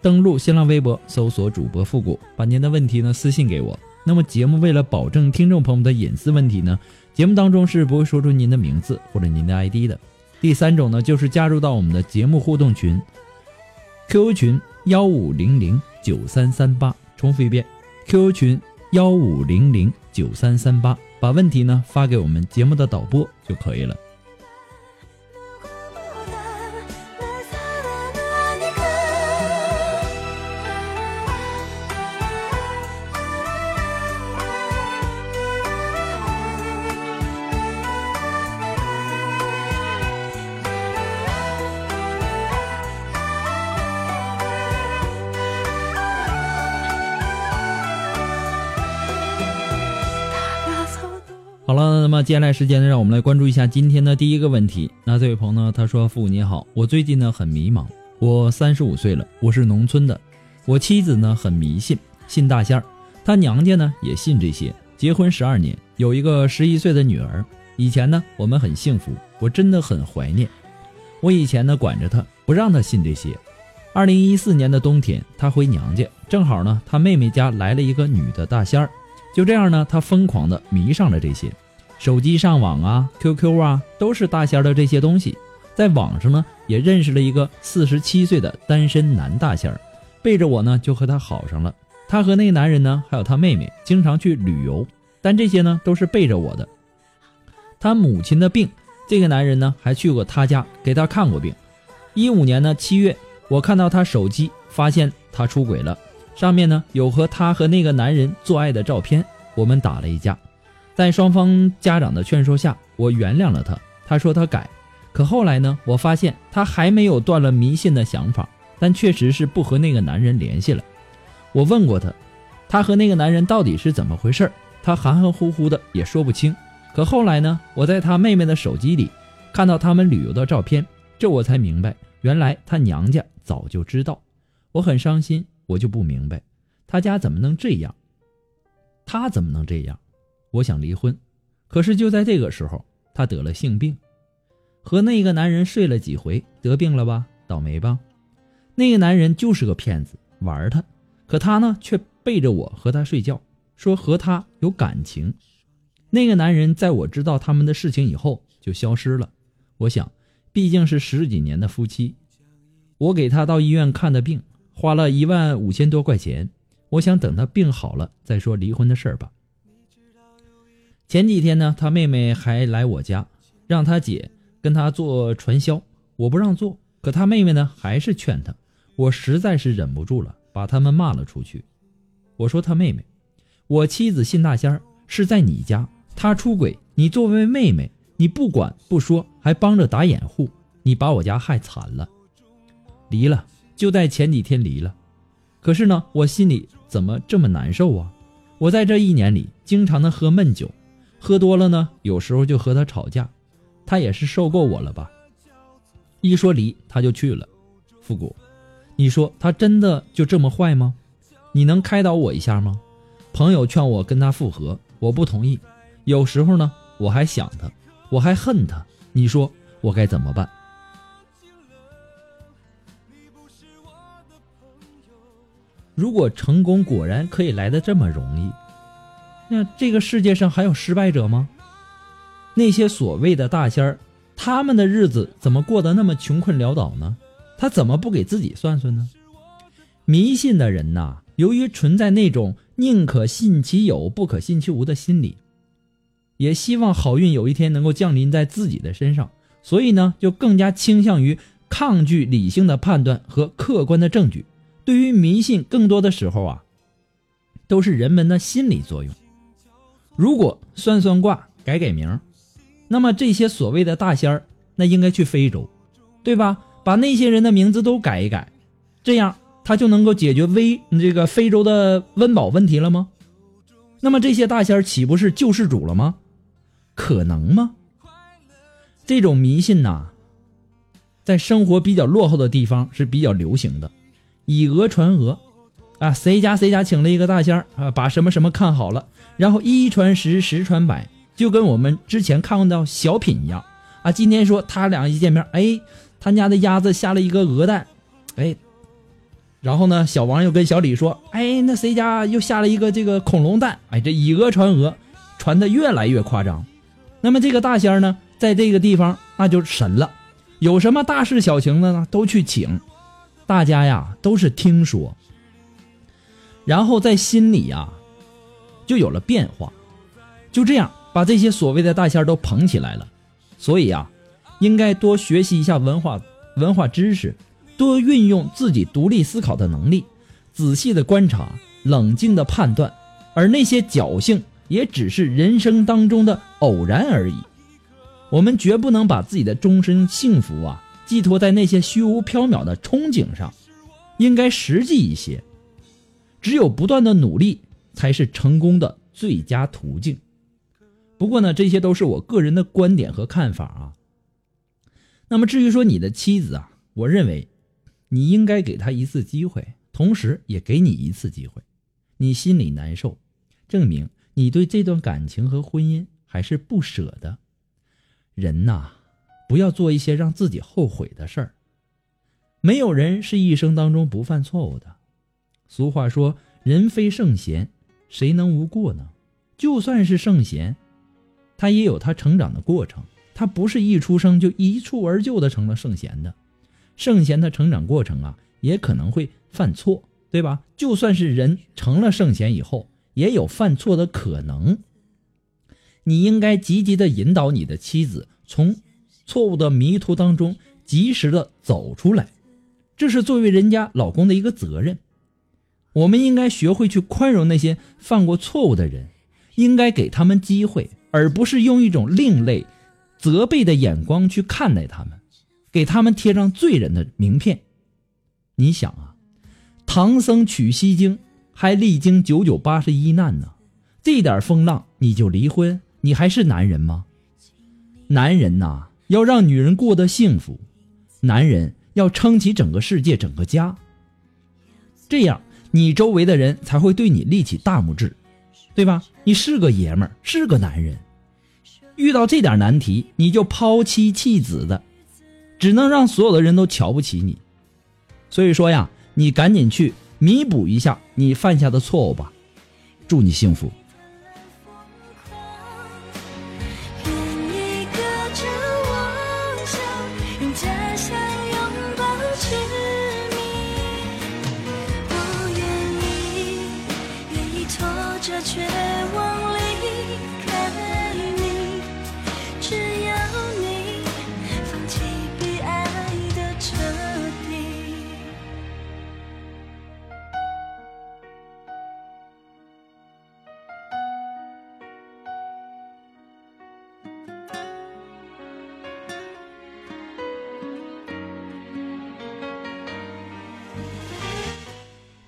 [0.00, 3.78] 登录新浪微博，搜索主播复古，把您的问题呢私信给我。
[4.04, 6.78] 那么节目为了保证听众朋友们的隐私问题呢，
[7.12, 9.98] 节目当中是不会说出您的名字或者您的 ID 的。
[10.40, 12.98] 第三种呢，就是加入到我们的节目互动群
[14.08, 17.64] ，QQ 群幺五零零九三三八，重复一遍
[18.06, 18.60] ，QQ 群
[18.92, 23.94] 幺五零零九三三八，把问题呢发给我们节目的导播就可以了。
[51.68, 54.90] 好了，那么接下来时间呢，让我们来关注一下今天的第一个问题。
[55.04, 57.84] 那这位朋友呢，他说：“父母你好，我最近呢很迷茫，
[58.20, 60.18] 我三十五岁了，我是农村的，
[60.64, 62.84] 我妻子呢很迷信，信大仙儿，
[63.22, 67.44] 她娘家呢也信这些，结婚十二年，有一个十一岁的女儿。
[67.76, 70.48] 以前呢我们很幸福，我真的很怀念。
[71.20, 73.38] 我以前呢管着她，不让她信这些。
[73.92, 78.88] 二零一四年的冬天，她回娘家，正好呢她妹妹家来了一个女的大仙儿。”
[79.34, 81.50] 就这样呢，他疯狂的迷上了这些，
[81.98, 85.36] 手机上网啊，QQ 啊，都是大仙的这些东西。
[85.74, 89.80] 在网上呢，也认识了一个四十七岁的单身男大仙儿，
[90.22, 91.72] 背着我呢就和他好上了。
[92.08, 94.84] 他和那个男人呢，还有他妹妹，经常去旅游，
[95.22, 96.66] 但这些呢都是背着我的。
[97.78, 98.68] 他母亲的病，
[99.08, 101.54] 这个男人呢还去过他家给他看过病。
[102.14, 103.16] 一五年呢七月，
[103.46, 105.96] 我看到他手机，发现他出轨了。
[106.38, 109.24] 上面呢有和他和那个男人做爱的照片，
[109.56, 110.38] 我们打了一架，
[110.94, 113.76] 在双方家长的劝说下，我原谅了他。
[114.06, 114.70] 他说他改，
[115.12, 120.84] 可后来呢，我发现他还没有断了迷信的想法，但确实是不和那个男人联系了。
[121.50, 122.14] 我问过他，
[122.68, 124.48] 他和那个男人到底是怎么回事
[124.80, 126.54] 他含含糊糊的也说不清。
[126.94, 129.10] 可后来呢，我在他妹妹的手机里
[129.52, 130.86] 看到他们旅游的照片，
[131.18, 134.20] 这我才明白，原来他娘家早就知道。
[134.70, 135.44] 我很伤心。
[135.68, 136.42] 我就不明白，
[136.86, 137.94] 他家怎么能这样？
[139.04, 140.00] 他怎么能这样？
[140.50, 141.14] 我想离婚，
[141.68, 142.82] 可是就在这个时候，
[143.14, 143.94] 他得了性病，
[144.82, 147.26] 和那个男人睡了几回，得病了吧？
[147.46, 147.98] 倒霉吧？
[148.74, 150.82] 那个男人就是个骗子，玩他，
[151.26, 153.38] 可他呢，却背着我和他睡觉，
[153.76, 155.34] 说和他有感情。
[156.08, 159.30] 那个男人在我知道他们的事情以后就消失了。
[159.76, 160.10] 我想，
[160.50, 162.14] 毕竟是十几年的夫妻，
[162.96, 164.42] 我给他到医院看的病。
[164.80, 166.50] 花了一万五千多块钱，
[166.88, 169.32] 我想等他病好了再说离婚的事儿吧。
[171.08, 173.26] 前几天呢，他妹妹还来我家，
[173.66, 174.30] 让他姐
[174.60, 175.82] 跟他做传销，
[176.14, 178.54] 我不让做，可他妹妹呢还是劝他，
[178.94, 181.64] 我实在是忍不住了，把他们骂了出去。
[182.36, 183.04] 我说他妹妹，
[183.66, 190.48] 我妻子信大仙儿是在你家，他出轨，你作为妹妹，你不管不说，还帮着打掩护，
[190.84, 192.08] 你把我家害惨了，
[193.10, 193.44] 离了。
[193.78, 194.92] 就在前几天离了，
[195.62, 198.12] 可是呢，我心里怎么这么难受啊？
[198.58, 200.68] 我在这一年里经常的喝闷酒，
[201.20, 203.30] 喝多了呢，有时候就和他吵架，
[203.86, 205.08] 他也是受够我了吧？
[206.22, 207.48] 一说离他就去了。
[208.02, 208.34] 复古，
[208.96, 210.92] 你说他真的就这么坏吗？
[211.52, 212.80] 你能开导我一下吗？
[213.32, 215.56] 朋友劝我跟他复合，我不同意。
[216.02, 217.70] 有时候呢，我还想他，
[218.10, 220.50] 我还恨他，你说我该怎么办？
[225.98, 228.52] 如果成功果然可以来的这么容易，
[229.48, 231.48] 那这个世界上还有失败者吗？
[232.54, 233.98] 那些所谓的大仙儿，
[234.36, 237.16] 他们的日子怎么过得那么穷困潦倒呢？
[237.58, 239.10] 他怎么不给自己算算呢？
[240.04, 245.36] 迷信的人呐，由于存在那种宁可信其有，不可信其无的心理，
[246.36, 249.28] 也希望好运有一天能够降临在自己的身上，
[249.64, 251.36] 所以呢，就更加倾向于
[251.68, 254.44] 抗拒理性的判断和客观的证据。
[254.88, 256.64] 对于迷信，更多的时候啊，
[257.66, 259.12] 都是人们的心理作用。
[260.16, 262.18] 如果算算卦、改改名，
[262.88, 264.46] 那么这些所谓的大仙儿，
[264.76, 265.68] 那应该去非洲，
[266.22, 266.64] 对吧？
[266.84, 268.50] 把那些人的名字都改一改，
[269.04, 273.08] 这样他就能够解决危这个非洲的温饱问题了吗？
[274.00, 276.14] 那么这些大仙儿岂不是救世主了吗？
[276.94, 277.74] 可能吗？
[279.04, 280.06] 这种迷信呐，
[281.24, 283.90] 在生活比较落后的地方是比较流行的，
[284.48, 285.38] 以讹传讹，
[285.98, 289.04] 啊，谁家谁家请了一个大仙儿啊，把什么什么看好了。
[289.36, 291.06] 然后一传十，十传百，
[291.36, 293.62] 就跟我们之前看过的小品一样
[294.00, 294.10] 啊。
[294.10, 295.78] 今天说他俩一见面，哎，
[296.18, 297.86] 他家的鸭子下了一个鹅蛋，
[298.36, 298.56] 哎，
[299.60, 304.94] 然后呢，小王又跟小李说，哎，那谁家又下了一个这个恐龙蛋，哎，这以讹传讹，
[305.36, 306.64] 传的越来越夸张。
[307.20, 310.10] 那么这个大仙呢，在这个地方那就神了，
[310.58, 312.80] 有什么大事小情的呢，都去请，
[313.48, 315.16] 大家呀都是听说，
[316.64, 317.88] 然后在心里呀。
[318.86, 319.70] 就有了变化，
[320.50, 323.06] 就这样把这些所谓的大仙都捧起来了。
[323.58, 324.10] 所以啊，
[324.60, 326.18] 应该多学习一下文化
[326.56, 327.36] 文化知识，
[327.76, 330.06] 多运用自己独立思考的能力，
[330.54, 331.50] 仔细的观察，
[331.82, 332.90] 冷静的判断。
[333.34, 337.36] 而那些侥幸也只是人生当中的偶然而已。
[338.30, 343.52] 我们绝不能把自己的终身幸福啊寄托在那些虚无缥缈的憧憬上，
[344.18, 345.42] 应该实际一些。
[346.40, 347.62] 只有不断的努力。
[347.94, 350.16] 才是成功的最佳途径。
[351.18, 353.96] 不过呢，这些都是我个人的观点和看法啊。
[355.26, 357.48] 那么至于说你的妻子啊，我认为
[358.10, 361.60] 你应该给她一次机会，同时也给你一次机会。
[362.18, 363.18] 你心里难受，
[363.66, 367.38] 证明你对这段感情和婚姻还是不舍的。
[368.36, 368.92] 人呐，
[369.48, 371.54] 不要做一些让自己后悔的事儿。
[372.60, 374.96] 没有人是一生当中不犯错误的。
[375.66, 377.70] 俗话说，人非圣贤。
[378.08, 379.08] 谁能无过呢？
[379.56, 380.76] 就算是圣贤，
[381.56, 383.04] 他也有他成长的过程。
[383.34, 386.34] 他不是一出生就一蹴而就的成了圣贤的。
[386.96, 390.62] 圣贤的成长过程啊，也可能会犯错，对吧？
[390.76, 394.78] 就算是人成了圣贤以后，也有犯错的可能。
[396.04, 398.74] 你应该积极的引导你的妻子从
[399.28, 402.28] 错误的迷途当中及时的走出来，
[402.96, 404.98] 这是作为人家老公的一个责任。
[405.92, 409.08] 我们应该学会去宽容那些犯过错误的人，
[409.56, 412.64] 应该给他们机会，而不是用一种另类、
[413.18, 415.20] 责备的眼光去看待他们，
[415.70, 417.60] 给他们贴上罪人的名片。
[418.56, 419.14] 你想啊，
[419.84, 421.18] 唐僧取西经
[421.52, 423.52] 还历经九九八十一难呢，
[424.02, 425.82] 这点风浪你就离婚？
[426.00, 427.04] 你还是男人吗？
[428.06, 430.58] 男人呐，要让女人过得幸福，
[431.20, 433.76] 男人要撑起整个世界、整个家，
[435.08, 435.42] 这样。
[435.70, 438.16] 你周围的人才会对你立起大拇指，
[438.74, 439.02] 对吧？
[439.24, 440.98] 你是个爷们儿，是个男人，
[441.96, 444.82] 遇到这点难题你就抛妻弃子的，
[445.58, 447.36] 只能让所有的人都瞧不起你。
[448.30, 452.32] 所以说呀，你赶紧去弥补一下你犯下的错误吧。
[453.06, 453.70] 祝你幸福。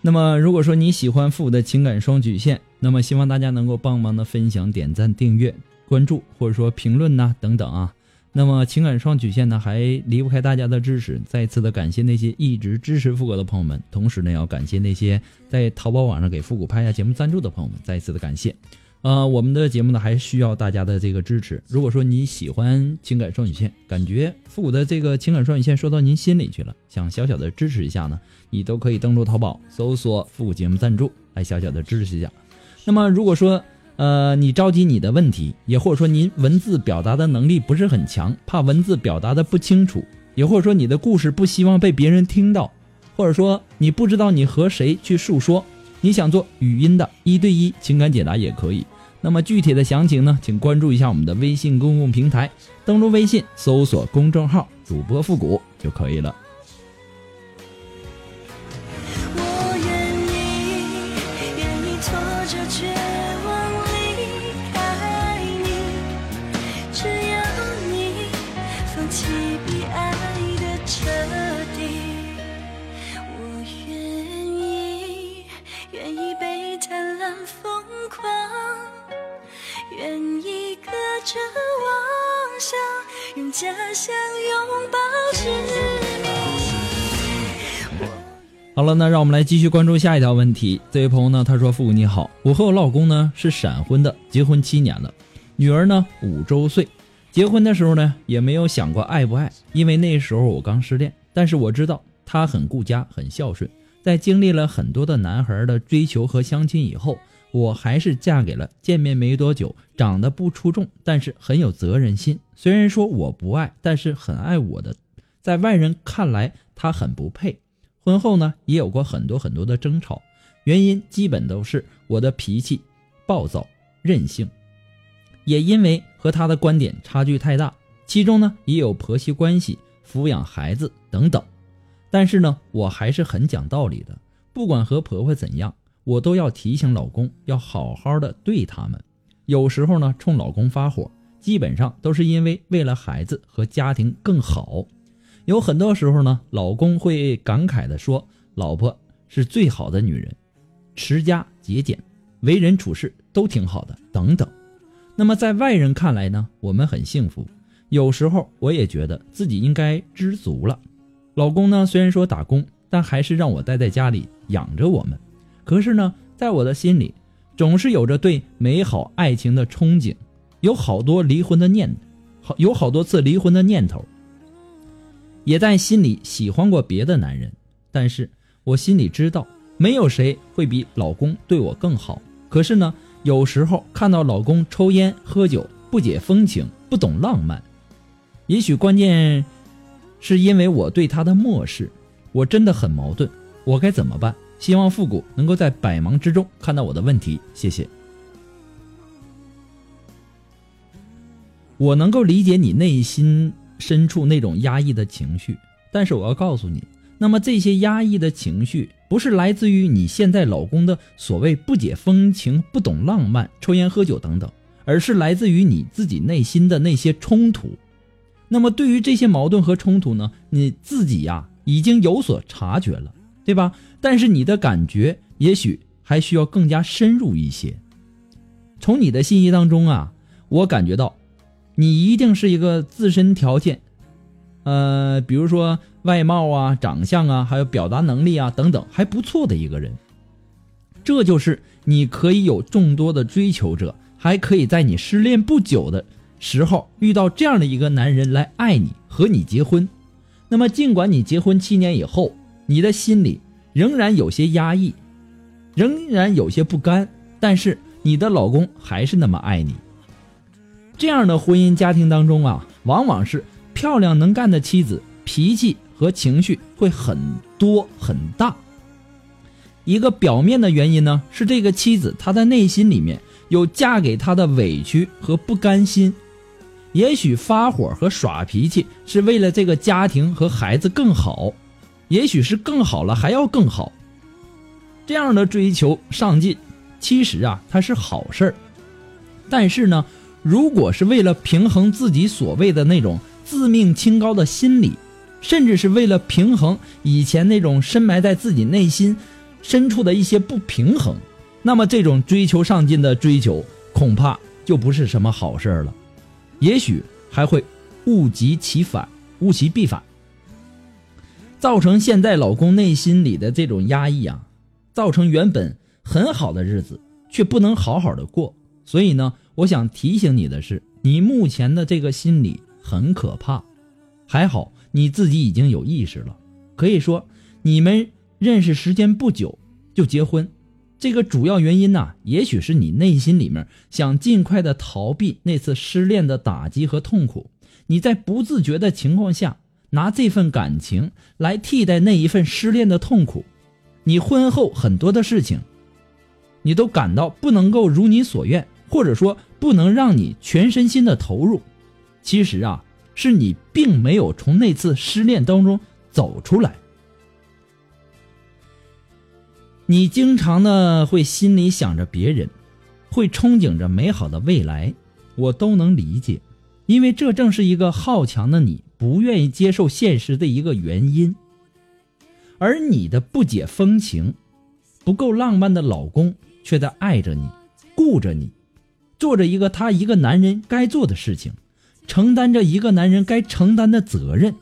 [0.03, 5.55] 那么，如果说你喜欢复古的情感双曲线，那么希望大家能够帮忙的分享、点赞、订阅、
[5.87, 7.95] 关注，或者说评论呐等等啊。
[8.33, 11.21] 那么情感双曲线呢，还离不开大家的支持。
[11.27, 18.55] 再次的感谢那些一直支持复古的朋友们，同时呢，要感谢那些在淘宝网上给复古拍下节目赞助的朋友们，再次的感谢。
[19.03, 21.63] 呃，我们的节目呢，还需要大家的这个支持。
[21.67, 32.31] 如果说你喜欢情感双曲线，感觉复古的这个情感双曲线说到您心里去了，想小小的支持一下呢，你都可以登录淘宝搜索“复古节目赞助”来小小的支持一下。
[32.85, 33.65] 那么如果说
[33.97, 40.05] 呃，你着急你的问题，也或者说您文字表达的能力不是很强，怕文字表达的不清楚，
[40.35, 42.71] 也或者说你的故事不希望被别人听到，
[43.17, 45.65] 或者说你不知道你和谁去诉说，
[46.01, 48.87] 你想做语音的一对一情感解答也可以。
[49.23, 52.51] 那么具体的详情呢，请关注一下我们的微信公共平台，
[52.87, 56.35] 登录微信搜索公众号“主播复古”就可以了。
[59.37, 59.43] 我
[59.77, 59.87] 愿
[60.25, 60.33] 意，
[61.59, 62.09] 愿意拖
[62.47, 62.89] 着绝
[63.45, 63.49] 望
[64.17, 64.21] 离
[64.73, 64.79] 开
[65.63, 65.69] 你，
[66.95, 67.37] 只要
[67.93, 67.93] 你
[68.95, 69.19] 放弃
[69.93, 69.95] 爱
[70.57, 70.97] 的彻
[83.61, 84.15] 家乡
[84.49, 84.97] 拥抱
[85.35, 85.73] 执迷。
[88.75, 90.81] 好了，那让我们来继续关注下一条问题。
[90.91, 95.13] 这位朋友呢，他说：“父母你好，我和我老公呢是闪婚的，结婚七年了，
[95.57, 96.89] 女儿呢五周岁。
[97.31, 101.13] 结婚的时候呢，也没有想过爱不爱，因为那时候我刚失恋。
[101.35, 103.71] 但是我知道他很顾家，很孝顺。
[104.03, 107.19] 在经历了很多的男孩的追求和相亲以后，
[107.53, 112.39] 我还是嫁给了见面没多久，长得不出众，但是很有责任心。
[112.55, 114.95] 虽然说我不爱，但是很爱我的，
[115.41, 117.61] 在外人看来他很不配。”
[118.03, 120.23] 婚后呢，也有过很多很多的争吵，
[120.65, 122.81] 原因基本都是我的脾气
[123.27, 123.67] 暴躁、
[124.01, 124.49] 任性，
[125.45, 127.75] 也因为和他的观点差距太大，
[128.07, 129.79] 其中呢也有婆媳关系、
[130.11, 131.45] 抚养孩子等等。
[132.11, 134.19] 但是呢，我还是很讲道理的，
[134.53, 139.01] 不管和婆婆怎样，我都要提醒老公要好好的对他们。
[139.47, 144.87] 有时候呢，冲老公发火，基本上都是因为为了孩子和家庭更好。
[145.47, 148.97] 有很多时候呢，老公会感慨的说：“老婆
[149.29, 150.33] 是最好的女人，
[150.95, 151.99] 持家节俭，
[152.41, 154.49] 为人处事都挺好的。”等等。
[155.17, 157.45] 那么在外人看来呢，我们很幸福。
[157.89, 160.79] 有时候我也觉得自己应该知足了。
[161.35, 165.19] 老公呢，虽然说打工，但还是让我待在家里养着我们。
[165.71, 167.15] 可是呢，在我的心里，
[167.57, 170.17] 总是有着对美好爱情的憧憬，
[170.63, 171.95] 有好多离婚的念，
[172.43, 174.05] 好有好多次离婚的念头。
[175.45, 177.53] 也在心里喜欢过别的男人，
[177.93, 178.29] 但是
[178.65, 179.47] 我心里知道，
[179.77, 182.21] 没有谁会比老公对我更好。
[182.49, 187.63] 可是呢，有时候看到老公抽烟喝酒，不解风情，不懂浪漫，
[188.49, 189.45] 也许关键
[190.19, 191.89] 是因为我对他的漠视，
[192.33, 193.31] 我真的很矛盾，
[193.63, 194.35] 我该怎么办？
[194.61, 197.89] 希望复古能够在百忙之中看到我的问题，谢谢。
[201.77, 203.53] 我能够理解你内心。
[203.83, 205.57] 深处那种压抑的情绪，
[205.91, 206.85] 但是我要告诉你，
[207.17, 214.53] 那么这些压抑的情绪不是来自于你现在老公的所谓不解风情、不懂浪漫、抽烟喝酒等等，
[214.85, 217.71] 而是来自于你自己内心的那些冲突。
[218.49, 223.15] 那么对于这些矛盾和冲突呢，你自己呀已经有所察觉了，
[223.51, 223.73] 对吧？
[224.01, 227.77] 但是你的感觉也许还需要更加深入一些。
[228.79, 230.13] 从你的信息当中啊，
[230.49, 231.17] 我感觉到。
[231.75, 233.81] 你一定是一个自身条件，
[234.65, 239.97] 呃，比如说外貌啊、长相啊，还有表达能力啊等等还不错的一个人。
[241.03, 246.05] 这就是你可以有众多的追求者，还可以在你失恋不久的
[246.39, 249.89] 时候遇到这样的一个男人来爱你和你结婚。
[250.51, 252.33] 那么，尽管你结婚七年以后，
[252.71, 253.41] 你的心里
[253.73, 254.95] 仍然有些压抑，
[255.75, 257.09] 仍然有些不甘，
[257.41, 259.75] 但是你的老公还是那么爱你。
[260.97, 267.19] 这样的婚姻家庭当中啊，往往是漂亮能干的妻子，脾气和情绪会很
[267.59, 268.55] 多很大。
[269.85, 276.15] 一个表面的原因呢，是这个妻子她的内心里面有嫁给他的委屈和不甘心，
[276.93, 281.53] 也许发火和耍脾气是为了这个家庭和孩子更好，
[282.11, 283.91] 也许是更好了还要更好。
[285.07, 286.57] 这样的追求上进，
[287.01, 288.55] 其实啊，它是好事儿，
[289.49, 290.05] 但是呢。
[290.43, 294.93] 如果是为了平衡自己所谓的那种自命清高的心理，
[295.43, 299.15] 甚至是为了平衡以前那种深埋在自己内心
[299.61, 301.15] 深处的一些不平衡，
[301.61, 303.63] 那么这种追求上进的追求
[303.93, 305.93] 恐怕就不是什么好事儿了，
[306.59, 307.63] 也许还会
[308.07, 309.07] 物极其反，
[309.41, 310.03] 物极必反，
[311.61, 314.49] 造成现在老公内心里的这种压抑啊，
[314.93, 317.01] 造成原本很好的日子
[317.31, 319.35] 却不能好好的过，所以呢。
[319.57, 323.63] 我想提醒你的是，你目前的这个心理很可怕。
[324.27, 326.35] 还好你自己已经有意识了，
[326.77, 327.29] 可以说
[327.61, 329.59] 你们认识时间不久
[329.93, 330.49] 就结婚，
[330.99, 337.51] 这个主要原因呢，也许是你内心里面想尽快的逃避那次失恋的打击和痛苦，
[337.89, 339.59] 你在不自觉的情况下，
[339.91, 343.45] 拿这份感情来替代那一份失恋的痛苦。
[344.05, 345.61] 你婚后很多的事情，
[346.63, 351.61] 你都感到不能够如你所愿，或者说不能让你全身心的投入。
[352.23, 352.83] 其实啊，
[353.15, 355.79] 是你并没有从那次失恋当中
[356.11, 356.75] 走出来。
[359.87, 362.49] 你经常呢会心里想着别人，
[363.11, 364.95] 会憧憬着美好的未来，
[365.35, 366.41] 我都能理解，
[366.87, 371.35] 因为这正是一个好强的你不愿意接受现实的一个原因。
[372.59, 374.35] 而你的不解风情、
[375.03, 377.49] 不够浪漫的老公，却在爱着你、
[377.97, 378.53] 顾着你，
[379.19, 381.55] 做着一个他一个男人该做的事情，
[382.07, 384.55] 承担着一个男人该承担的责任。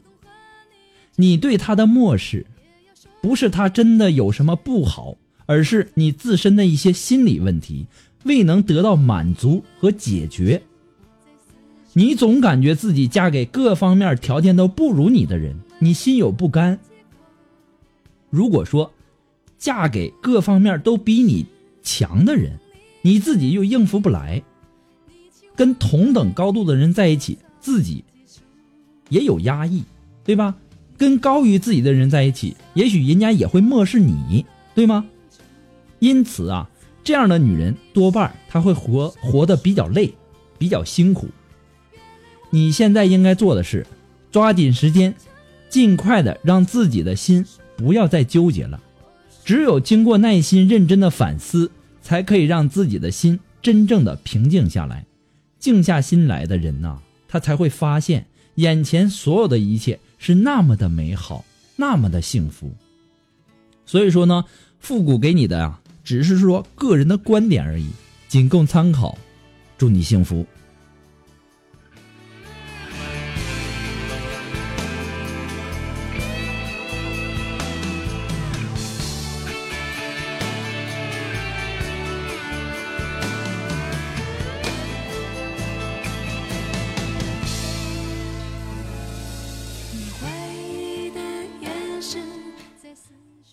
[1.17, 2.47] 你对他的漠视。
[3.21, 7.89] 不是他真的有什么不好，而是你自身的一些心理问题
[8.23, 10.63] 未能得到满足和解决。
[11.95, 16.79] 你总感觉自己嫁给各方面条件都不如你的人，你心有不甘。
[18.31, 18.93] 如果说
[19.57, 21.47] 嫁给各方面都比你
[21.83, 22.59] 强的人，
[23.03, 24.43] 你自己又应付不来，
[25.57, 28.05] 跟同等高度的人在一起，自己
[29.09, 29.83] 也有压抑，
[30.25, 30.55] 对吧？
[30.97, 35.07] 跟高于自己的人在一起，也许人家也会漠视你，对吗？
[36.01, 36.69] 因此啊，
[37.03, 40.13] 这样的女人多半她会活活得比较累，
[40.59, 41.29] 比较辛苦。
[42.51, 43.87] 你现在应该做的是，
[44.31, 45.15] 抓紧时间，
[45.69, 47.45] 尽快的让自己的心
[47.77, 48.81] 不要再纠结了。
[49.45, 51.71] 只有经过耐心认真的反思，
[52.03, 55.05] 才可以让自己的心真正的平静下来。
[55.59, 58.27] 静下心来的人呐，他才会发现
[58.57, 59.99] 眼前所有的一切。
[60.21, 61.45] 是那么的美好，
[61.77, 62.73] 那么的幸福。
[63.87, 64.45] 所以说呢，
[64.81, 67.89] 复古给你的啊，只是说个人的观点而已，
[68.27, 69.17] 仅供参考。
[69.77, 70.45] 祝你幸福。